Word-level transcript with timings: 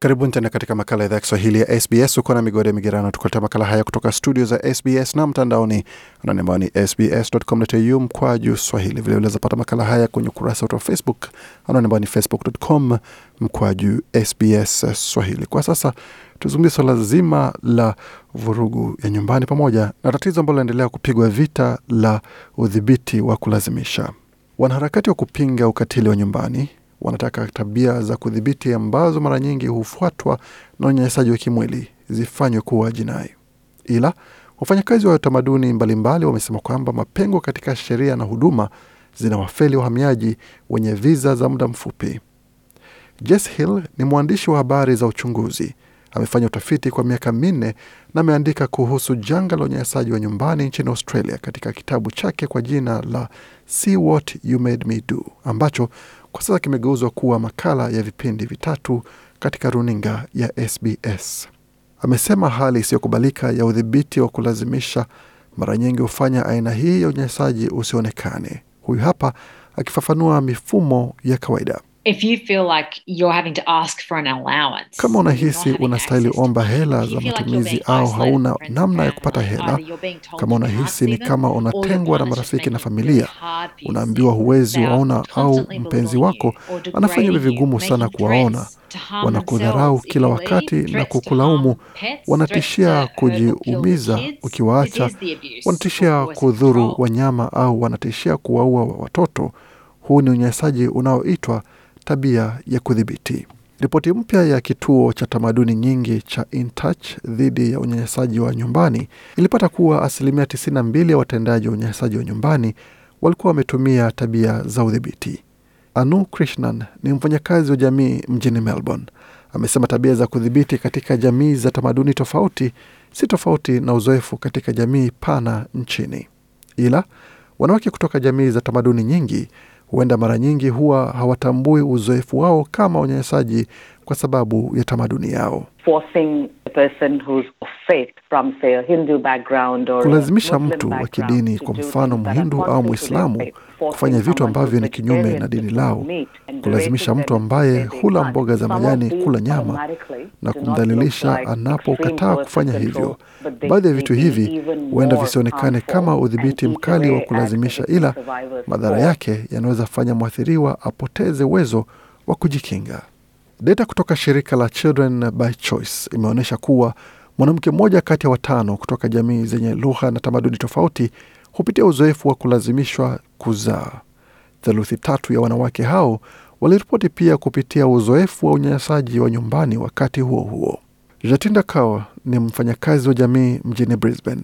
Karibuni 0.00 0.32
tena 0.32 0.48
katika 0.50 0.74
makala 0.74 1.02
ya 1.04 1.06
idhaa 1.06 1.14
ya 1.16 1.20
Kiswahili 1.20 1.60
ya 1.60 1.80
SBS. 1.80 2.18
Uko 2.18 2.34
na 2.34 2.42
migode 2.42 2.72
migerano, 2.72 3.10
tukuletea 3.10 3.40
makala 3.40 3.64
haya 3.64 3.84
kutoka 3.84 4.12
studio 4.12 4.44
za 4.44 4.74
SBS 4.74 5.14
na 5.16 5.26
mtandaoni 5.26 5.84
ambao 6.28 6.58
ni 6.58 6.66
sbs.com.au 6.86 8.00
mkwaju 8.00 8.56
swahili. 8.56 9.00
Vilevile 9.00 9.28
zapata 9.28 9.56
makala 9.56 9.84
haya 9.84 10.08
kwenye 10.08 10.28
ukurasa 10.28 10.64
wetu 10.66 10.76
wa 10.76 10.80
Facebook 10.80 11.28
ambao 11.66 11.98
ni 11.98 12.06
facebook.com 12.06 12.98
mkwaju 13.40 14.02
SBS 14.24 14.86
swahili. 14.94 15.46
Kwa 15.46 15.62
sasa 15.62 15.92
tuzungumzie 16.38 16.70
swala 16.70 16.96
zima 16.96 17.52
la 17.62 17.94
vurugu 18.34 18.96
ya 19.02 19.10
nyumbani 19.10 19.46
pamoja 19.46 19.92
na 20.04 20.12
tatizo 20.12 20.40
ambalo 20.40 20.58
linaendelea 20.58 20.88
kupigwa 20.88 21.28
vita 21.28 21.78
la 21.88 22.20
udhibiti 22.56 23.20
wa 23.20 23.36
kulazimisha. 23.36 24.10
Wanaharakati 24.58 25.10
wa 25.10 25.14
kupinga 25.14 25.68
ukatili 25.68 26.08
wa 26.08 26.16
nyumbani 26.16 26.68
wanataka 27.00 27.46
tabia 27.46 28.00
za 28.02 28.16
kudhibiti 28.16 28.74
ambazo 28.74 29.20
mara 29.20 29.40
nyingi 29.40 29.66
hufuatwa 29.66 30.38
na 30.80 30.86
unyanyasaji 30.88 31.30
wa 31.30 31.36
kimwili 31.36 31.88
zifanywe 32.10 32.60
kuwa 32.60 32.92
jinai. 32.92 33.30
Ila 33.84 34.12
wafanyakazi 34.60 35.06
wa 35.06 35.18
tamaduni 35.18 35.72
mbalimbali 35.72 36.24
wamesema 36.24 36.58
kwamba 36.58 36.92
mapengo 36.92 37.40
katika 37.40 37.76
sheria 37.76 38.16
na 38.16 38.24
huduma 38.24 38.70
zinawafeli 39.18 39.76
wahamiaji 39.76 40.36
wenye 40.70 40.92
viza 40.92 41.34
za 41.34 41.48
muda 41.48 41.68
mfupi. 41.68 42.20
Jess 43.22 43.50
Hill 43.50 43.82
ni 43.98 44.04
mwandishi 44.04 44.50
wa 44.50 44.56
habari 44.56 44.96
za 44.96 45.06
uchunguzi. 45.06 45.74
Amefanya 46.10 46.46
utafiti 46.46 46.90
kwa 46.90 47.04
miaka 47.04 47.32
minne 47.32 47.74
na 48.14 48.20
ameandika 48.20 48.66
kuhusu 48.66 49.16
janga 49.16 49.56
la 49.56 49.64
unyanyasaji 49.64 50.12
wa 50.12 50.20
nyumbani 50.20 50.64
nchini 50.66 50.88
Australia 50.88 51.38
katika 51.38 51.72
kitabu 51.72 52.10
chake 52.10 52.46
kwa 52.46 52.62
jina 52.62 53.02
la 53.02 53.28
See 53.66 53.96
What 53.96 54.36
You 54.44 54.58
Made 54.60 54.86
Me 54.86 55.02
Do 55.08 55.24
ambacho 55.44 55.88
kwa 56.32 56.42
sasa 56.42 56.58
kimegeuzwa 56.58 57.10
kuwa 57.10 57.38
makala 57.38 57.88
ya 57.88 58.02
vipindi 58.02 58.46
vitatu 58.46 59.02
katika 59.38 59.70
runinga 59.70 60.26
ya 60.34 60.68
SBS. 60.68 61.48
Amesema 62.00 62.48
hali 62.48 62.80
isiyokubalika 62.80 63.50
ya 63.50 63.64
udhibiti 63.66 64.20
wa 64.20 64.28
kulazimisha 64.28 65.06
mara 65.56 65.76
nyingi 65.76 66.02
hufanya 66.02 66.46
aina 66.46 66.70
hii 66.70 67.02
ya 67.02 67.08
unyanyasaji 67.08 67.68
usionekane. 67.68 68.62
Huyu 68.82 69.00
hapa 69.00 69.32
akifafanua 69.76 70.40
mifumo 70.40 71.14
ya 71.24 71.36
kawaida. 71.38 71.80
If 72.08 72.24
you 72.24 72.38
feel 72.38 72.64
like 72.76 73.02
you're 73.06 73.34
having 73.34 73.52
to 73.54 73.62
ask 73.70 74.00
for 74.02 74.16
an 74.18 74.26
allowance, 74.26 74.96
Kama 74.96 75.18
unahisi 75.18 75.70
unastahili 75.72 76.30
omba 76.36 76.64
hela 76.64 77.06
za 77.06 77.20
matumizi 77.20 77.70
like 77.70 77.84
au 77.86 78.06
hauna 78.10 78.56
namna 78.68 79.04
ya 79.04 79.12
kupata 79.12 79.40
hela, 79.42 79.78
kama 80.38 80.56
unahisi 80.56 81.04
ni 81.04 81.18
kama 81.18 81.52
unatengwa 81.52 82.18
na 82.18 82.26
marafiki 82.26 82.70
na 82.70 82.78
familia, 82.78 83.28
unaambiwa 83.84 84.32
huwezi 84.32 84.80
waona 84.80 85.24
au 85.34 85.66
mpenzi 85.80 86.16
wako. 86.16 86.54
anafanya 86.94 87.22
degrading 87.30 87.50
vigumu 87.50 87.80
sana 87.80 88.08
kuwaona, 88.08 88.66
wanakudharau 89.24 89.98
kila 89.98 90.28
wakati 90.28 90.74
na 90.76 91.04
kukulaumu, 91.04 91.76
wanatishia 92.26 93.06
kujiumiza 93.06 94.20
ukiwaacha, 94.42 95.10
wanatishia 95.64 96.26
kudhuru 96.26 96.94
wanyama 96.98 97.52
au 97.52 97.82
wanatishia 97.82 98.36
kuwaua 98.36 98.84
watoto. 98.84 99.52
Huu 100.00 100.20
ni 100.22 100.30
unyanyasaji 100.30 100.88
unaoitwa 100.88 101.62
tabia 102.08 102.58
ya 102.66 102.80
kudhibiti. 102.80 103.46
Ripoti 103.80 104.12
mpya 104.12 104.44
ya 104.44 104.60
kituo 104.60 105.12
cha 105.12 105.26
tamaduni 105.26 105.74
nyingi 105.74 106.22
cha 106.22 106.46
InTouch 106.50 107.06
dhidi 107.24 107.72
ya 107.72 107.80
unyanyasaji 107.80 108.40
wa 108.40 108.54
nyumbani 108.54 109.08
ilipata 109.36 109.68
kuwa 109.68 110.02
asilimia 110.02 110.44
92 110.44 111.10
ya 111.10 111.18
watendaji 111.18 111.68
wa 111.68 111.74
unyanyasaji 111.74 112.16
wa 112.16 112.24
nyumbani 112.24 112.74
walikuwa 113.22 113.50
wametumia 113.50 114.10
tabia 114.12 114.62
za 114.62 114.84
udhibiti. 114.84 115.42
Anu 115.94 116.24
Krishnan 116.24 116.84
ni 117.02 117.12
mfanyakazi 117.12 117.70
wa 117.70 117.76
jamii 117.76 118.22
mjini 118.28 118.60
Melbourne. 118.60 119.04
Amesema 119.52 119.86
tabia 119.86 120.14
za 120.14 120.26
kudhibiti 120.26 120.78
katika 120.78 121.16
jamii 121.16 121.54
za 121.54 121.70
tamaduni 121.70 122.14
tofauti 122.14 122.72
si 123.12 123.26
tofauti 123.26 123.80
na 123.80 123.94
uzoefu 123.94 124.36
katika 124.36 124.72
jamii 124.72 125.10
pana 125.20 125.66
nchini, 125.74 126.28
ila 126.76 127.04
wanawake 127.58 127.90
kutoka 127.90 128.20
jamii 128.20 128.50
za 128.50 128.60
tamaduni 128.60 129.04
nyingi 129.04 129.48
huenda 129.90 130.16
mara 130.16 130.38
nyingi 130.38 130.68
huwa 130.68 131.06
hawatambui 131.12 131.82
uzoefu 131.82 132.38
wao 132.38 132.66
kama 132.70 133.00
unyanyasaji 133.00 133.66
kwa 134.08 134.16
sababu 134.16 134.72
ya 134.76 134.84
tamaduni 134.84 135.32
yao. 135.32 135.66
Kulazimisha 140.02 140.58
mtu 140.58 140.90
wa 140.90 141.06
kidini, 141.08 141.58
kwa 141.58 141.74
mfano 141.74 142.18
Mhindu 142.18 142.64
au 142.64 142.82
Mwislamu, 142.82 143.46
kufanya 143.78 144.20
vitu 144.20 144.44
ambavyo 144.44 144.80
ni 144.80 144.88
kinyume 144.88 145.38
na 145.38 145.48
dini 145.48 145.70
lao, 145.72 146.06
kulazimisha 146.62 147.14
mtu 147.14 147.34
ambaye 147.34 147.84
hula 147.84 148.24
mboga 148.24 148.56
za 148.56 148.68
majani, 148.68 149.10
kula 149.24 149.40
nyama 149.40 149.88
na 150.42 150.52
kumdhalilisha 150.52 151.38
anapokataa 151.46 152.36
kufanya 152.36 152.78
hivyo. 152.78 153.16
Baadhi 153.68 153.88
ya 153.88 153.94
vitu 153.94 154.12
hivi 154.14 154.62
huenda 154.90 155.16
visionekane 155.16 155.80
kama 155.80 156.16
udhibiti 156.18 156.68
mkali 156.68 157.10
wa 157.10 157.20
kulazimisha, 157.20 157.86
ila 157.86 158.14
madhara 158.66 159.00
yake 159.00 159.44
yanaweza 159.50 159.86
fanya 159.86 160.14
mwathiriwa 160.14 160.78
apoteze 160.82 161.44
uwezo 161.44 161.86
wa 162.26 162.34
kujikinga. 162.34 163.02
Data 163.60 163.84
kutoka 163.84 164.16
shirika 164.16 164.56
la 164.56 164.68
Children 164.68 165.30
by 165.30 165.52
Choice 165.58 166.10
imeonyesha 166.14 166.56
kuwa 166.56 166.94
mwanamke 167.38 167.70
mmoja 167.70 168.00
kati 168.00 168.26
ya 168.26 168.30
watano 168.30 168.76
kutoka 168.76 169.08
jamii 169.08 169.44
zenye 169.44 169.74
lugha 169.74 170.10
na 170.10 170.20
tamaduni 170.20 170.56
tofauti 170.56 171.10
hupitia 171.52 171.84
uzoefu 171.84 172.28
wa 172.28 172.34
kulazimishwa 172.34 173.20
kuzaa. 173.38 173.90
Theluthi 174.60 174.96
tatu 174.96 175.32
ya 175.32 175.40
wanawake 175.40 175.82
hao 175.82 176.20
waliripoti 176.60 177.08
pia 177.08 177.36
kupitia 177.36 177.86
uzoefu 177.86 178.46
wa 178.46 178.52
unyanyasaji 178.52 179.20
wa 179.20 179.30
nyumbani 179.30 179.76
wakati 179.76 180.20
huo 180.20 180.40
huo. 180.40 180.78
Jatinda 181.24 181.62
Kaur 181.62 182.02
ni 182.24 182.38
mfanyakazi 182.38 183.08
wa 183.08 183.14
jamii 183.14 183.60
mjini 183.64 183.96
Brisbane. 183.96 184.42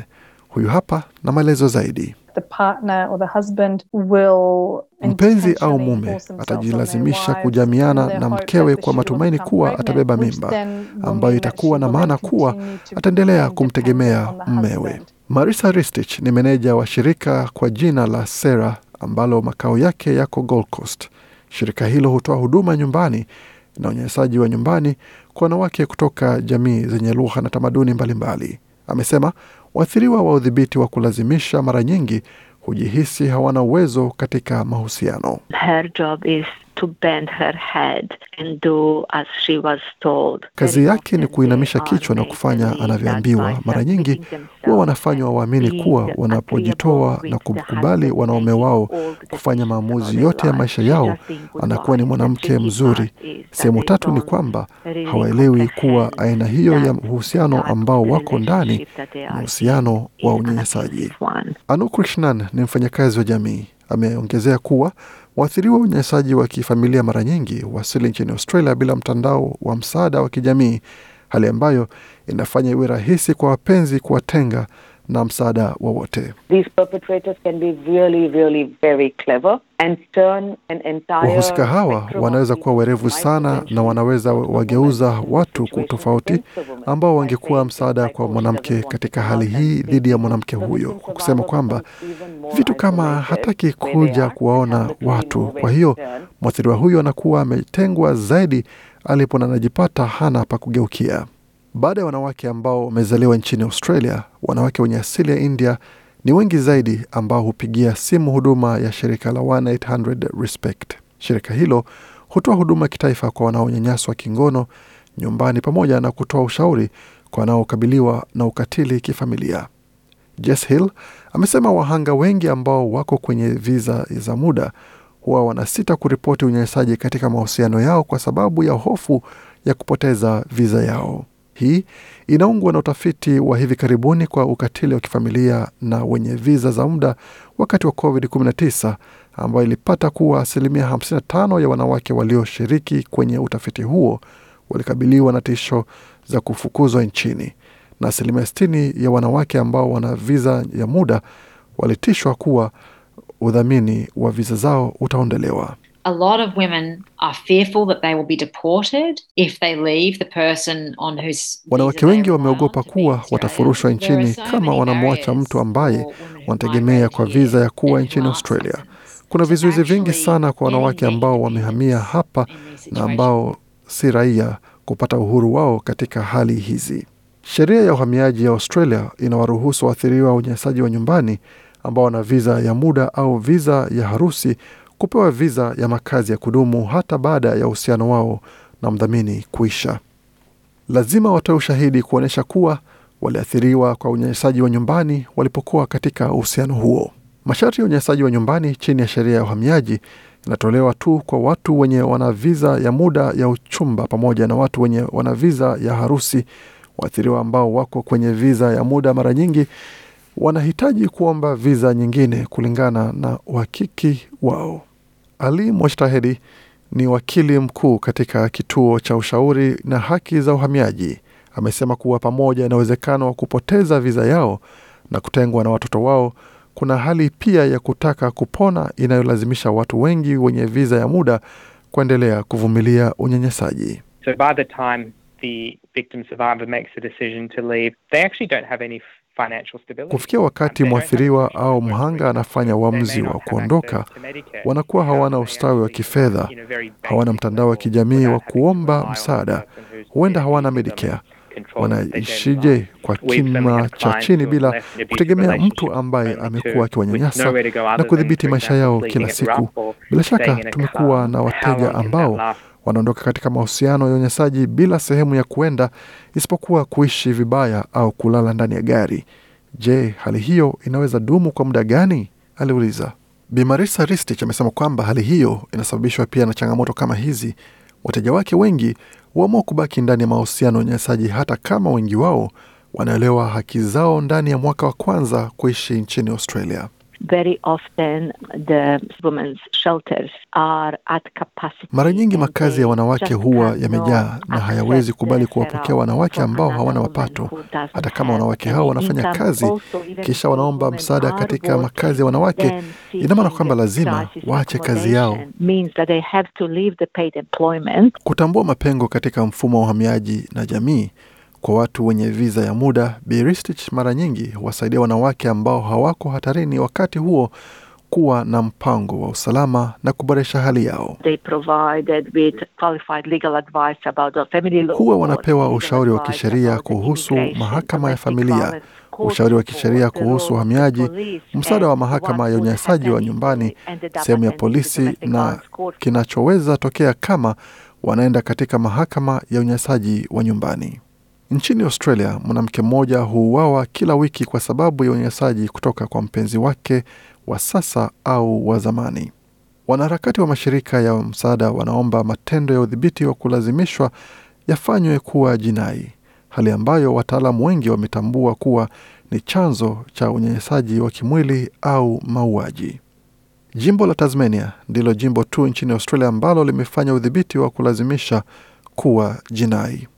Huyu 0.49 0.69
hapa 0.69 1.03
na 1.25 1.33
maelezo 1.33 1.69
zaidi. 1.69 2.15
The 2.35 2.41
partner 2.41 3.09
or 3.11 3.19
the 3.19 3.39
husband 3.39 3.85
will 3.93 4.83
Mpenzi 5.03 5.55
au 5.61 5.79
mume 5.79 6.21
atajilazimisha 6.39 7.35
kujamiana 7.35 8.19
na 8.19 8.31
mkewe 8.31 8.77
kwa 8.77 8.93
matumaini 8.93 9.39
kuwa 9.39 9.79
atabeba 9.79 10.17
mimba, 10.17 10.67
ambayo 11.03 11.37
itakuwa 11.37 11.79
na 11.79 11.89
maana 11.89 12.17
kuwa 12.17 12.55
ataendelea 12.97 13.51
kumtegemea 13.51 14.33
mmewe. 14.47 15.01
Marisa 15.29 15.73
Ristich 15.73 16.19
ni 16.21 16.31
meneja 16.31 16.77
wa 16.77 16.87
shirika 16.87 17.51
kwa 17.53 17.71
jina 17.71 18.07
la 18.07 18.27
Sera 18.27 18.77
ambalo 19.01 19.43
makao 19.43 19.79
yake 19.79 20.15
yako 20.15 20.43
Gold 20.43 20.67
Coast. 20.71 21.09
Shirika 21.49 21.87
hilo 21.87 22.11
hutoa 22.11 22.37
huduma 22.37 22.77
nyumbani 22.77 23.27
na 23.79 23.89
unyanyasaji 23.89 24.39
wa 24.39 24.49
nyumbani 24.49 24.95
kwa 25.35 25.45
wanawake 25.45 25.87
kutoka 25.87 26.41
jamii 26.41 26.81
zenye 26.85 27.13
lugha 27.13 27.41
na 27.41 27.51
tamaduni 27.51 27.95
mbalimbali. 27.95 28.59
Amesema 28.87 29.33
waathiriwa 29.75 30.23
wa 30.23 30.35
udhibiti 30.35 30.79
wa 30.79 30.89
kulazimisha 30.89 31.63
mara 31.63 31.83
nyingi 31.83 32.23
hujihisi 32.61 33.27
hawana 33.27 33.63
uwezo 33.63 34.13
katika 34.17 34.65
mahusiano. 34.65 35.39
her 35.61 35.91
job 35.99 36.27
is 36.27 36.47
to 36.75 36.87
bend 36.87 37.31
her 37.31 37.57
head 37.57 38.09
and 38.39 38.61
do 38.61 39.05
as 39.13 39.27
she 39.47 39.59
was 39.59 39.81
told. 40.01 40.47
Kazi 40.55 40.85
yake 40.85 41.17
ni 41.17 41.27
kuinamisha 41.27 41.81
kichwa 41.81 42.15
na 42.17 42.25
kufanya 42.25 42.81
anavyoambiwa. 42.81 43.59
Mara 43.65 43.85
nyingi 43.85 44.21
huwa 44.65 44.77
wanafanywa 44.79 45.31
waamini 45.31 45.83
kuwa 45.83 46.11
wanapojitoa 46.17 47.21
na 47.23 47.39
kumkubali 47.39 48.11
wanaume 48.11 48.53
wao 48.53 48.89
kufanya 49.31 49.67
maamuzi 49.67 50.23
yote 50.23 50.47
ya 50.47 50.53
maisha 50.53 50.83
yao, 50.83 51.17
anakuwa 51.63 51.97
ni 51.97 52.03
mwanamke 52.03 52.59
mzuri. 52.59 53.11
Sehemu 53.51 53.85
tatu 53.85 54.11
ni 54.11 54.21
kwamba 54.21 54.67
hawaelewi 55.13 55.69
kuwa 55.69 56.13
aina 56.19 56.45
hiyo 56.47 56.79
ya 56.79 56.93
uhusiano 56.93 57.63
ambao 57.63 58.03
wako 58.03 58.39
ndani 58.39 58.87
ni 59.15 59.27
uhusiano 59.39 60.09
wa 60.23 60.35
unyanyasaji. 60.35 61.05
abusive. 61.21 61.55
Anu 61.69 61.89
Krishnan 61.89 62.47
ni 62.53 62.63
mfanyakazi 62.63 63.19
wa 63.19 63.25
jamii. 63.25 63.67
Ameongezea 63.89 64.59
kuwa 64.59 64.93
waathiriwa 65.37 65.77
wa 65.79 65.85
unyanyasaji 65.85 66.35
wa 66.35 66.47
kifamilia 66.49 67.03
mara 67.03 67.25
nyingi 67.25 67.61
huwasili 67.61 68.09
nchini 68.09 68.33
Australia 68.33 68.75
bila 68.75 68.97
mtandao 68.97 69.57
wa 69.61 69.77
msaada 69.77 70.21
wa 70.23 70.29
kijamii, 70.29 70.81
hali 71.29 71.47
ambayo 71.49 71.89
inafanya 72.27 72.71
iwe 72.71 72.87
rahisi 72.87 73.35
kwa 73.35 73.49
wapenzi 73.49 74.01
kuwatenga 74.01 74.67
na 75.09 75.25
msaada 75.25 75.75
wowote. 75.81 76.35
These 76.49 76.71
perpetrators 76.77 77.37
can 77.45 77.59
be 77.59 77.75
really, 77.87 78.29
really 78.29 78.65
very 78.83 79.11
clever 79.11 79.61
and 79.79 79.99
turn 80.13 80.57
an 80.69 80.81
entire 80.85 81.29
Wahusika 81.31 81.67
hawa 81.67 82.11
wanaweza 82.21 82.57
kuwa 82.57 82.75
werevu 82.75 83.11
sana 83.11 83.63
na 83.71 83.83
wanaweza 83.83 84.35
wageuza 84.35 85.23
watu 85.31 85.63
situation 85.63 85.89
tofauti 85.89 86.43
ambao 86.87 87.17
wangekuwa 87.17 87.65
msaada 87.65 88.01
kwa 88.01 88.09
like, 88.09 88.23
"Oh, 88.23 88.27
she 88.27 88.33
mwanamke 88.33 88.83
katika 88.83 89.23
hali 89.23 89.47
hii 89.47 89.83
dhidi 89.83 90.11
ya 90.11 90.19
mwanamke 90.19 90.57
huyo, 90.57 90.91
kwa 90.91 91.15
kusema 91.15 91.43
kwamba 91.43 91.83
vitu 92.57 92.75
kama 92.75 93.21
hataki 93.21 93.73
kuja 93.73 94.31
kuwaona 94.31 94.91
watu. 95.03 95.47
Kwa 95.61 95.71
hiyo 95.71 95.97
mwathiriwa 96.41 96.77
huyo 96.77 97.01
anakuwa 97.01 97.41
ametengwa 97.41 98.15
zaidi 98.15 98.65
alipo 99.05 99.39
na 99.39 99.45
anajipata 99.45 100.05
hana 100.07 100.45
pa 100.45 100.59
kugeukia. 100.59 101.27
Baada 101.77 102.01
ya 102.01 102.07
wanawake 102.07 102.49
ambao 102.49 102.85
wamezaliwa 102.85 103.37
nchini 103.37 103.63
Australia, 103.63 104.23
wanawake 104.43 104.83
wenye 104.83 104.97
asili 104.97 105.31
ya 105.31 105.39
India 105.39 105.79
ni 106.25 106.33
wengi 106.33 106.59
zaidi 106.59 107.01
ambao 107.13 107.43
hupigia 107.43 107.97
simu 107.97 108.33
huduma 108.33 108.79
ya 108.79 108.93
shirika 108.93 109.33
la 109.33 109.41
1800 109.41 110.41
Respect. 110.41 110.95
Shirika 111.19 111.55
hilo 111.55 111.85
hutoa 112.29 112.55
huduma 112.55 112.89
kitaifa 112.89 113.31
kwa 113.31 113.47
wanaonyanyaswa 113.47 114.15
kingono 114.15 114.67
nyumbani 115.19 115.61
pamoja 115.61 116.01
na 116.01 116.11
kutoa 116.13 116.43
ushauri 116.43 116.89
kwa 117.31 117.41
wanaokabiliwa 117.41 118.27
na 118.35 118.47
ukatili 118.47 119.01
kifamilia. 119.01 119.67
Jess 120.39 120.67
Hill 120.67 120.91
amesema 121.33 121.73
wahanga 121.73 122.15
wengi 122.15 122.49
ambao 122.49 122.91
wako 122.91 123.19
kwenye 123.19 123.49
viza 123.49 124.07
za 124.11 124.37
muda 124.37 124.73
huwa 125.21 125.45
wanasita 125.45 125.97
kuripoti 125.97 126.45
unyanyasaji 126.45 126.97
katika 126.97 127.31
mahusiano 127.31 127.81
yao 127.81 128.05
kwa 128.05 128.19
sababu 128.19 128.65
ya 128.65 128.73
hofu 128.73 129.23
ya 129.65 129.75
kupoteza 129.75 130.45
viza 130.51 130.85
yao. 130.85 131.25
Hii 131.55 131.85
inaungwa 132.27 132.73
na 132.73 132.79
utafiti 132.79 133.39
wa 133.41 133.59
hivi 133.59 133.77
karibuni 133.77 134.27
kwa 134.27 134.45
ukatili 134.47 134.95
wa 134.95 135.01
kifamilia 135.01 135.69
na 135.81 136.05
wenye 136.05 136.35
viza 136.35 136.71
za 136.71 136.89
muda 136.89 137.15
wakati 137.59 137.87
wa 137.87 137.93
COVID-19 137.93 138.95
ambayo 139.37 139.67
ilipata 139.67 140.11
kuwa 140.11 140.41
asilimia 140.41 140.91
55 140.91 141.61
ya 141.63 141.69
wanawake 141.69 142.13
walioshiriki 142.13 143.07
kwenye 143.11 143.39
utafiti 143.39 143.83
huo 143.83 144.21
walikabiliwa 144.71 145.33
na 145.33 145.41
tisho 145.41 145.85
za 146.27 146.41
kufukuzwa 146.41 147.05
nchini 147.05 147.53
na 148.01 148.09
asilimia 148.09 148.43
60 148.43 149.03
ya 149.03 149.11
wanawake 149.11 149.59
ambao 149.59 149.91
wana 149.91 150.15
viza 150.15 150.65
ya 150.79 150.87
muda 150.87 151.21
walitishwa 151.79 152.35
kuwa 152.35 152.71
udhamini 153.41 154.09
wa 154.17 154.31
viza 154.31 154.57
zao 154.57 154.95
utaondolewa. 155.01 155.77
A 156.07 156.11
lot 156.13 156.41
of 156.43 156.57
women 156.57 157.05
are 157.19 157.35
fearful 157.47 157.87
that 157.87 158.03
they 158.03 158.15
will 158.15 158.27
be 158.27 158.37
deported 158.37 159.21
if 159.37 159.59
they 159.61 159.75
leave 159.77 160.19
the 160.19 160.25
person 160.25 160.95
on 160.99 161.19
whose 161.19 161.59
Wanawake 161.71 162.07
wengi 162.07 162.31
wameogopa 162.31 162.83
kuwa 162.83 163.25
watafurushwa 163.31 163.91
nchini 163.91 164.35
kama 164.51 164.75
wanamwacha 164.77 165.35
mtu 165.35 165.59
ambaye 165.61 166.07
wanategemea 166.47 167.09
kwa 167.09 167.27
viza 167.27 167.61
ya 167.61 167.71
kuwa 167.71 168.03
nchini 168.03 168.27
Australia. 168.27 168.85
Kuna 169.29 169.45
vizuizi 169.45 169.83
vingi 169.83 170.13
sana 170.13 170.53
kwa 170.53 170.65
wanawake 170.65 171.07
ambao 171.07 171.41
wamehamia 171.43 171.99
hapa 171.99 172.47
na 172.93 173.05
ambao 173.05 173.57
si 173.87 174.11
raia 174.11 174.59
kupata 174.85 175.19
uhuru 175.19 175.55
wao 175.55 175.81
katika 175.81 176.23
hali 176.23 176.55
hizi. 176.55 177.07
Sheria 177.43 177.83
ya 177.83 177.95
uhamiaji 177.95 178.45
ya 178.45 178.51
Australia 178.51 179.11
inawaruhusu 179.19 179.87
waathiriwa 179.87 180.29
wa 180.31 180.35
unyanyasaji 180.37 180.83
wa 180.83 180.91
nyumbani 180.91 181.39
ambao 181.83 182.05
wana 182.05 182.23
viza 182.23 182.61
ya 182.61 182.75
muda 182.75 183.15
au 183.15 183.39
viza 183.39 183.89
ya 183.99 184.09
harusi 184.09 184.57
kupewa 185.05 185.31
viza 185.31 185.75
ya 185.79 185.89
makazi 185.89 186.33
ya 186.33 186.39
kudumu 186.39 186.87
hata 186.87 187.19
baada 187.19 187.49
ya 187.49 187.67
uhusiano 187.67 188.11
wao 188.11 188.41
na 188.83 188.91
mdhamini 188.91 189.45
kuisha. 189.53 189.99
Lazima 190.89 191.33
watoe 191.33 191.55
ushahidi 191.57 192.03
kuonyesha 192.03 192.43
kuwa 192.43 192.79
waliathiriwa 193.21 193.95
kwa 193.97 194.11
unyanyasaji 194.11 194.63
wa 194.63 194.71
nyumbani 194.71 195.27
walipokuwa 195.37 195.87
katika 195.87 196.33
uhusiano 196.33 196.75
huo. 196.75 197.11
Masharti 197.45 197.81
ya 197.81 197.85
unyanyasaji 197.85 198.23
wa 198.23 198.31
nyumbani 198.31 198.77
chini 198.77 199.01
ya 199.03 199.09
sheria 199.09 199.35
ya 199.37 199.43
uhamiaji 199.43 199.99
inatolewa 200.47 200.95
tu 200.95 201.23
kwa 201.27 201.39
watu 201.39 201.81
wenye 201.81 202.01
wana 202.03 202.33
viza 202.33 202.79
ya 202.79 202.93
muda 202.93 203.33
ya 203.37 203.49
uchumba 203.49 204.07
pamoja 204.07 204.47
na 204.47 204.55
watu 204.55 204.83
wenye 204.83 205.05
wana 205.13 205.35
viza 205.35 205.79
ya 205.83 205.95
harusi. 205.95 206.45
Waathiriwa 206.99 207.41
ambao 207.41 207.75
wako 207.75 208.03
kwenye 208.03 208.33
viza 208.33 208.73
ya 208.73 208.85
muda 208.85 209.15
mara 209.15 209.35
nyingi 209.35 209.67
wanahitaji 210.37 211.09
kuomba 211.09 211.57
viza 211.57 211.95
nyingine 211.95 212.47
kulingana 212.51 213.13
na 213.13 213.39
uhakiki 213.47 214.29
wao. 214.43 214.83
Ali 215.45 215.73
Moshtahedi 215.73 216.39
ni 216.93 217.07
wakili 217.07 217.59
mkuu 217.59 217.99
katika 217.99 218.49
kituo 218.49 219.01
cha 219.01 219.17
ushauri 219.17 219.77
na 219.85 219.99
haki 219.99 220.41
za 220.41 220.55
uhamiaji. 220.55 221.21
Amesema 221.55 221.97
kuwa 221.97 222.19
pamoja 222.19 222.69
na 222.69 222.77
uwezekano 222.77 223.27
wa 223.27 223.33
kupoteza 223.35 224.01
viza 224.01 224.27
yao 224.27 224.61
na 225.11 225.21
kutengwa 225.21 225.65
na 225.65 225.71
watoto 225.71 226.03
wao, 226.03 226.33
kuna 226.75 226.97
hali 226.97 227.31
pia 227.31 227.65
ya 227.65 227.79
kutaka 227.79 228.31
kupona 228.31 228.93
inayolazimisha 228.97 229.71
watu 229.71 230.03
wengi 230.03 230.37
wenye 230.37 230.65
viza 230.67 230.97
ya 230.97 231.09
muda 231.09 231.41
kuendelea 231.91 232.43
kuvumilia 232.43 233.15
unyanyasaji. 233.19 234.03
So 234.25 234.31
by 234.37 234.55
the 234.57 234.65
time 234.65 235.13
the 235.41 235.79
victim 235.95 236.25
survivor 236.29 236.69
makes 236.69 236.91
a 236.97 237.01
decision 237.01 237.49
to 237.49 237.63
leave, 237.73 237.97
they 238.11 238.23
actually 238.23 238.49
don't 238.49 238.67
have 238.67 238.85
any. 238.85 239.03
Kufikia 240.09 240.41
wakati 240.41 240.85
mwathiriwa 240.85 241.55
au 241.55 241.83
mhanga 241.83 242.31
anafanya 242.31 242.77
uamuzi 242.77 243.23
wa 243.23 243.33
kuondoka, 243.33 244.05
wanakuwa 244.65 245.05
hawana 245.05 245.39
ustawi 245.39 245.81
wa 245.81 245.89
kifedha, 245.89 246.49
hawana 247.03 247.33
mtandao 247.33 247.69
wa 247.69 247.77
kijamii 247.77 248.27
wa 248.27 248.41
kuomba 248.41 249.09
msaada, 249.13 249.63
huenda 250.09 250.41
hawana 250.41 250.71
Medicare, 250.71 251.19
wanaishije 251.75 252.87
kwa 253.03 253.17
kima 253.17 253.89
cha 253.97 254.13
chini 254.21 254.47
bila 254.47 254.83
kutegemea 255.09 255.57
mtu 255.59 255.93
ambaye 255.93 256.35
amekuwa 256.35 256.87
akiwanyanyasa 256.87 257.53
na 257.99 258.05
kudhibiti 258.05 258.49
maisha 258.49 258.75
yao 258.75 259.01
kila 259.01 259.29
siku. 259.31 259.95
Bila 260.11 260.23
shaka 260.23 260.57
tumekuwa 260.57 261.29
na 261.29 261.43
wateja 261.43 261.95
ambao? 261.95 262.55
Wanaondoka 262.85 263.25
katika 263.25 263.51
mahusiano 263.51 264.05
ya 264.07 264.11
unyanyasaji 264.13 264.67
bila 264.67 264.99
sehemu 265.01 265.35
ya 265.35 265.45
kuenda 265.45 265.91
isipokuwa 266.35 266.85
kuishi 266.85 267.33
vibaya 267.33 267.85
au 267.93 268.13
kulala 268.13 268.53
ndani 268.53 268.75
ya 268.75 268.83
gari. 268.83 269.25
Je, 269.79 270.15
hali 270.19 270.39
hiyo 270.39 270.79
inaweza 270.87 271.21
dumu 271.21 271.53
kwa 271.53 271.65
muda 271.65 271.85
gani? 271.85 272.31
aliuliza. 272.57 273.13
Bi 273.51 273.65
Marisa 273.65 274.05
Ristich 274.05 274.43
amesema 274.43 274.71
kwamba 274.71 275.05
hali 275.05 275.23
hiyo 275.23 275.63
inasababishwa 275.73 276.27
pia 276.27 276.47
na 276.47 276.55
changamoto 276.55 276.93
kama 276.93 277.15
hizi. 277.15 277.55
Wateja 278.05 278.33
wake 278.33 278.57
wengi 278.57 278.97
huamua 279.35 279.63
kubaki 279.63 280.01
ndani 280.01 280.23
ya 280.23 280.27
mahusiano 280.29 280.79
ya 280.79 280.83
unyanyasaji 280.83 281.29
hata 281.29 281.57
kama 281.57 281.91
wengi 281.91 282.17
wao 282.17 282.51
wanaelewa 282.95 283.49
haki 283.49 283.81
zao 283.81 284.21
ndani 284.21 284.51
ya 284.51 284.59
mwaka 284.59 284.87
wa 284.87 284.93
kwanza 284.93 285.51
kuishi 285.57 285.95
nchini 285.95 286.31
Australia. 286.31 286.89
Very 287.21 287.59
often 287.63 288.33
the 288.67 289.01
women's 289.23 289.59
shelters 289.73 290.31
are 290.53 290.99
at 291.07 291.23
capacity. 291.35 291.89
Mara 291.93 292.13
nyingi 292.13 292.37
makazi 292.37 292.81
ya 292.81 292.89
wanawake 292.89 293.35
huwa 293.35 293.77
yamejaa 293.81 294.39
na 294.49 294.59
hayawezi 294.59 295.13
kubali 295.13 295.47
kuwapokea 295.47 295.95
wanawake 295.95 296.41
ambao 296.41 296.69
hawana 296.69 297.01
mapato. 297.01 297.51
Hata 297.93 298.11
kama 298.11 298.33
wanawake 298.33 298.69
hao 298.69 298.87
wanafanya 298.87 299.33
kazi 299.33 299.67
kisha 300.21 300.49
wanaomba 300.49 300.91
msaada 300.91 301.33
katika 301.33 301.79
makazi 301.79 302.19
ya 302.21 302.27
wanawake, 302.27 302.83
ina 303.13 303.35
maana 303.35 303.51
kwamba 303.51 303.75
lazima 303.75 304.29
waache 304.47 304.79
kazi 304.79 305.13
yao. 305.15 305.33
accommodation 305.33 305.55
means 305.61 305.93
that 305.95 306.09
they 306.09 306.21
have 306.21 306.49
to 306.59 306.69
leave 306.69 306.97
the 306.97 307.07
paid 307.07 307.37
employment 307.37 308.15
Kutambua 308.25 308.65
mapengo 308.65 309.09
katika 309.09 309.47
mfumo 309.47 309.79
wa 309.79 309.85
uhamiaji 309.85 310.49
na 310.53 310.67
jamii 310.67 311.11
kwa 311.65 311.75
watu 311.75 312.07
wenye 312.07 312.29
viza 312.31 312.65
ya 312.65 312.75
muda, 312.75 313.21
Biristich 313.27 313.93
mara 313.93 314.15
nyingi 314.15 314.47
huwasaidia 314.51 315.01
wanawake 315.01 315.49
ambao 315.49 315.81
hawako 315.81 316.29
hatarini 316.31 316.79
wakati 316.79 317.19
huo 317.19 317.51
kuwa 318.11 318.45
na 318.45 318.63
mpango 318.63 319.21
wa 319.21 319.29
usalama 319.29 319.93
na 320.03 320.13
kuboresha 320.13 320.61
hali 320.61 320.85
yao. 320.87 321.17
they 321.23 321.37
provided 321.37 322.37
with 322.37 322.55
qualified 322.79 323.27
legal 323.27 323.57
advice 323.57 324.09
about 324.09 324.35
the 324.35 324.45
family 324.45 324.83
law 324.83 324.97
Huwa 324.97 325.17
wanapewa 325.17 325.75
ushauri 325.75 326.11
wa 326.11 326.19
kisheria 326.21 326.79
kuhusu 326.79 327.35
mahakama 327.59 328.11
ya 328.11 328.17
familia, 328.17 328.81
ushauri 329.19 329.55
wa 329.55 329.63
kisheria 329.63 330.11
kuhusu 330.11 330.55
uhamiaji, 330.55 331.41
msaada 331.55 331.89
wa 331.89 331.97
mahakama 331.97 332.49
ya 332.49 332.57
unyanyasaji 332.57 333.11
wa 333.11 333.21
nyumbani, 333.21 333.77
sehemu 334.23 334.45
ya 334.45 334.53
polisi 334.53 335.19
na 335.21 335.61
kinachoweza 335.99 336.77
tokea 336.77 337.15
kama 337.21 337.55
wanaenda 338.03 338.43
katika 338.43 338.79
mahakama 338.79 339.33
ya 339.51 339.61
unyanyasaji 339.61 340.27
wa 340.31 340.45
nyumbani. 340.45 341.01
Nchini 341.51 341.83
Australia, 341.83 342.41
mwanamke 342.45 342.83
mmoja 342.83 343.19
huuawa 343.19 343.87
kila 343.87 344.15
wiki 344.15 344.45
kwa 344.45 344.61
sababu 344.61 345.05
ya 345.05 345.11
unyanyasaji 345.11 345.69
kutoka 345.69 346.07
kwa 346.07 346.23
mpenzi 346.23 346.59
wake 346.59 347.05
wa 347.47 347.59
sasa 347.59 348.11
au 348.25 348.69
wa 348.69 348.79
zamani. 348.79 349.33
Wanaharakati 349.89 350.41
wa 350.41 350.47
mashirika 350.47 351.01
ya 351.01 351.15
msaada 351.15 351.71
wanaomba 351.71 352.25
matendo 352.25 352.75
ya 352.75 352.81
udhibiti 352.81 353.25
wa 353.25 353.35
kulazimishwa 353.35 354.11
yafanywe 354.69 355.19
kuwa 355.19 355.57
jinai, 355.57 356.13
hali 356.49 356.71
ambayo 356.71 357.15
wataalamu 357.15 357.65
wengi 357.67 357.91
wametambua 357.91 358.55
kuwa 358.55 358.89
ni 359.31 359.41
chanzo 359.41 359.99
cha 360.13 360.31
unyanyasaji 360.31 361.01
wa 361.01 361.11
kimwili 361.11 361.71
au 361.83 362.23
mauaji. 362.27 363.01
Jimbo 363.75 364.07
la 364.07 364.15
Tasmania 364.15 364.73
ndilo 364.89 365.15
jimbo 365.15 365.45
tu 365.45 365.67
nchini 365.67 365.93
Australia 365.93 366.29
ambalo 366.29 366.65
limefanya 366.65 367.15
udhibiti 367.15 367.59
wa 367.59 367.71
kulazimisha 367.71 368.43
kuwa 368.95 369.37
jinai. 369.51 370.09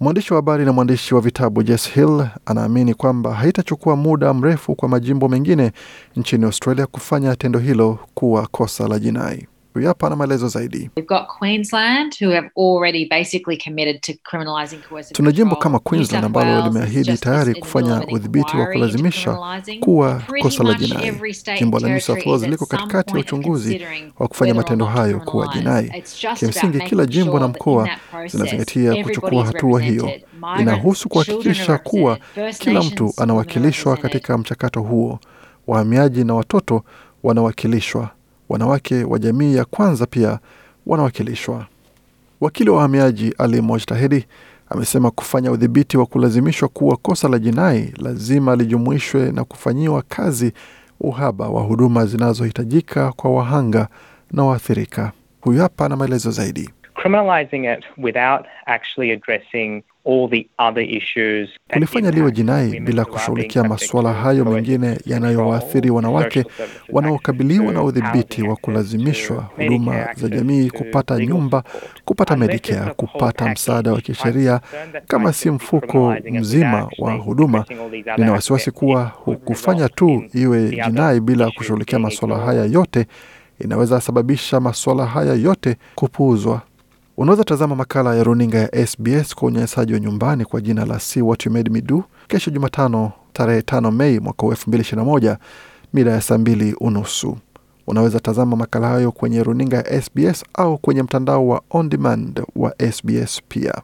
Mwandishi 0.00 0.32
wa 0.32 0.36
habari 0.36 0.64
na 0.64 0.72
mwandishi 0.72 1.14
wa 1.14 1.20
vitabu 1.20 1.62
Jess 1.62 1.90
Hill 1.92 2.26
anaamini 2.46 2.94
kwamba 2.94 3.34
haitachukua 3.34 3.96
muda 3.96 4.34
mrefu 4.34 4.74
kwa 4.74 4.88
majimbo 4.88 5.28
mengine 5.28 5.72
nchini 6.16 6.44
Australia 6.44 6.86
kufanya 6.86 7.36
tendo 7.36 7.58
hilo 7.58 7.98
kuwa 8.14 8.46
kosa 8.46 8.88
la 8.88 8.98
jinai. 8.98 9.46
Huyu 9.74 9.86
hapa 9.88 10.10
na 10.10 10.16
maelezo 10.16 10.48
zaidi. 10.48 10.90
We've 10.96 11.08
got 11.08 11.26
Queensland 11.38 12.12
who 12.22 12.30
have 12.32 12.50
already 12.58 13.08
basically 13.08 13.58
committed 13.64 14.00
to 14.00 14.12
criminalising 14.30 14.78
coercive 14.88 15.14
Tuna 15.14 15.32
jimbo 15.32 15.56
kama 15.56 15.78
Queensland 15.78 16.24
ambalo 16.24 16.62
limeahidi 16.68 17.18
tayari 17.18 17.54
kufanya 17.54 18.06
udhibiti 18.12 18.56
wa 18.56 18.66
kulazimisha 18.66 19.38
kuwa 19.80 20.22
kosa 20.42 20.64
la 20.64 20.74
jinai. 20.74 21.12
Jimbo 21.58 21.78
la 21.78 21.88
New 21.88 22.00
South 22.00 22.26
Wales 22.26 22.42
liko 22.42 22.66
katikati 22.66 23.12
ya 23.14 23.18
uchunguzi 23.20 23.82
wa 24.18 24.28
kufanya 24.28 24.54
matendo 24.54 24.84
hayo 24.84 25.20
kuwa 25.20 25.46
jinai. 25.48 26.02
Kimsingi, 26.38 26.78
kila 26.80 27.06
jimbo 27.06 27.38
na 27.38 27.48
mkoa 27.48 27.88
zinazingatia 28.26 29.04
kuchukua 29.04 29.44
hatua 29.46 29.80
hiyo. 29.80 30.10
Inahusu 30.60 31.08
kuhakikisha 31.08 31.78
kuwa 31.78 32.18
kila 32.58 32.82
mtu 32.82 33.14
anawakilishwa 33.16 33.96
katika 33.96 34.38
mchakato 34.38 34.80
huo. 34.82 35.18
Wahamiaji 35.66 36.24
na 36.24 36.34
watoto 36.34 36.84
wanawakilishwa. 37.22 38.10
Wanawake 38.50 39.04
wa 39.04 39.18
jamii 39.18 39.54
ya 39.54 39.64
kwanza 39.64 40.06
pia 40.06 40.38
wanawakilishwa. 40.86 41.66
Wakili 42.40 42.70
wa 42.70 42.76
wahamiaji 42.76 43.34
Ali 43.38 43.60
Mojtahedi 43.60 44.26
amesema 44.68 45.10
kufanya 45.10 45.52
udhibiti 45.52 45.96
wa 45.96 46.06
kulazimishwa 46.06 46.68
kuwa 46.68 46.96
kosa 46.96 47.28
la 47.28 47.38
jinai 47.38 47.94
lazima 47.98 48.56
lijumuishwe 48.56 49.32
na 49.32 49.44
kufanyiwa 49.44 50.02
kazi 50.08 50.52
uhaba 51.00 51.48
wa 51.48 51.62
huduma 51.62 52.06
zinazohitajika 52.06 53.12
kwa 53.12 53.30
wahanga 53.30 53.88
na 54.32 54.44
waathirika. 54.44 55.12
Huyu 55.40 55.60
hapa 55.60 55.88
na 55.88 55.96
maelezo 55.96 56.30
zaidi. 56.30 56.70
Criminalising 57.02 57.64
it 57.78 57.84
without 57.96 58.46
actually 58.66 59.10
addressing 59.12 59.82
all 60.04 60.28
the 60.28 60.46
other 60.58 60.82
issues 60.82 61.48
Kulifanya 61.72 62.10
liwe 62.10 62.30
jinai 62.32 62.80
bila 62.80 63.04
kushughulikia 63.04 63.64
masuala 63.64 64.12
hayo 64.12 64.44
mengine 64.44 64.98
yanayowaathiri 65.06 65.90
wanawake 65.90 66.44
wanaokabiliwa 66.92 67.72
na 67.72 67.82
udhibiti 67.82 68.42
wa 68.42 68.56
kulazimishwa, 68.56 69.36
huduma 69.56 70.08
za 70.14 70.28
jamii, 70.28 70.70
kupata 70.70 71.18
nyumba, 71.18 71.62
kupata 72.04 72.36
Medicare, 72.36 72.94
kupata 72.94 73.48
msaada 73.48 73.92
wa 73.92 74.00
kisheria, 74.00 74.60
kama 75.06 75.32
si 75.32 75.50
mfuko 75.50 76.14
mzima 76.30 76.88
wa 76.98 77.12
huduma. 77.12 77.64
Nina 78.18 78.32
wasiwasi 78.32 78.70
kuwa 78.70 79.04
hukufanya 79.04 79.44
kufanya 79.44 79.88
tu 79.88 80.24
iwe 80.34 80.70
jinai 80.70 81.20
bila 81.20 81.50
kushughulikia 81.50 81.98
masuala 81.98 82.36
haya 82.38 82.64
yote, 82.64 83.06
inaweza 83.60 84.00
sababisha 84.00 84.60
masuala 84.60 85.06
haya 85.06 85.34
yote 85.34 85.76
kupuuzwa. 85.94 86.62
Unaweza 87.20 87.44
tazama 87.44 87.76
makala 87.76 88.14
ya 88.14 88.24
runinga 88.24 88.58
ya 88.58 88.86
SBS 88.86 89.34
kwa 89.34 89.48
unyanyasaji 89.48 89.92
wa 89.92 90.00
nyumbani 90.00 90.44
kwa 90.44 90.60
jina 90.60 90.84
la 90.84 91.00
See 91.00 91.22
What 91.22 91.46
You 91.46 91.52
Made 91.52 91.70
Me 91.70 91.80
Do 91.80 92.04
kesho 92.28 92.50
Jumatano 92.50 93.12
tarehe 93.32 93.60
5 93.60 93.90
Mei 93.90 94.20
mwaka 94.20 94.46
wa 94.46 94.54
2021 94.54 95.36
mida 95.92 96.10
ya 96.10 96.20
saa 96.20 96.38
mbili 96.38 96.74
unusu. 96.80 97.36
Unaweza 97.86 98.20
tazama 98.20 98.56
makala 98.56 98.88
hayo 98.88 99.12
kwenye 99.12 99.42
runinga 99.42 99.76
ya 99.76 100.02
SBS 100.02 100.44
au 100.54 100.78
kwenye 100.78 101.02
mtandao 101.02 101.48
wa 101.48 101.62
on 101.70 101.88
demand 101.88 102.42
wa 102.56 102.74
SBS 102.92 103.42
pia. 103.48 103.74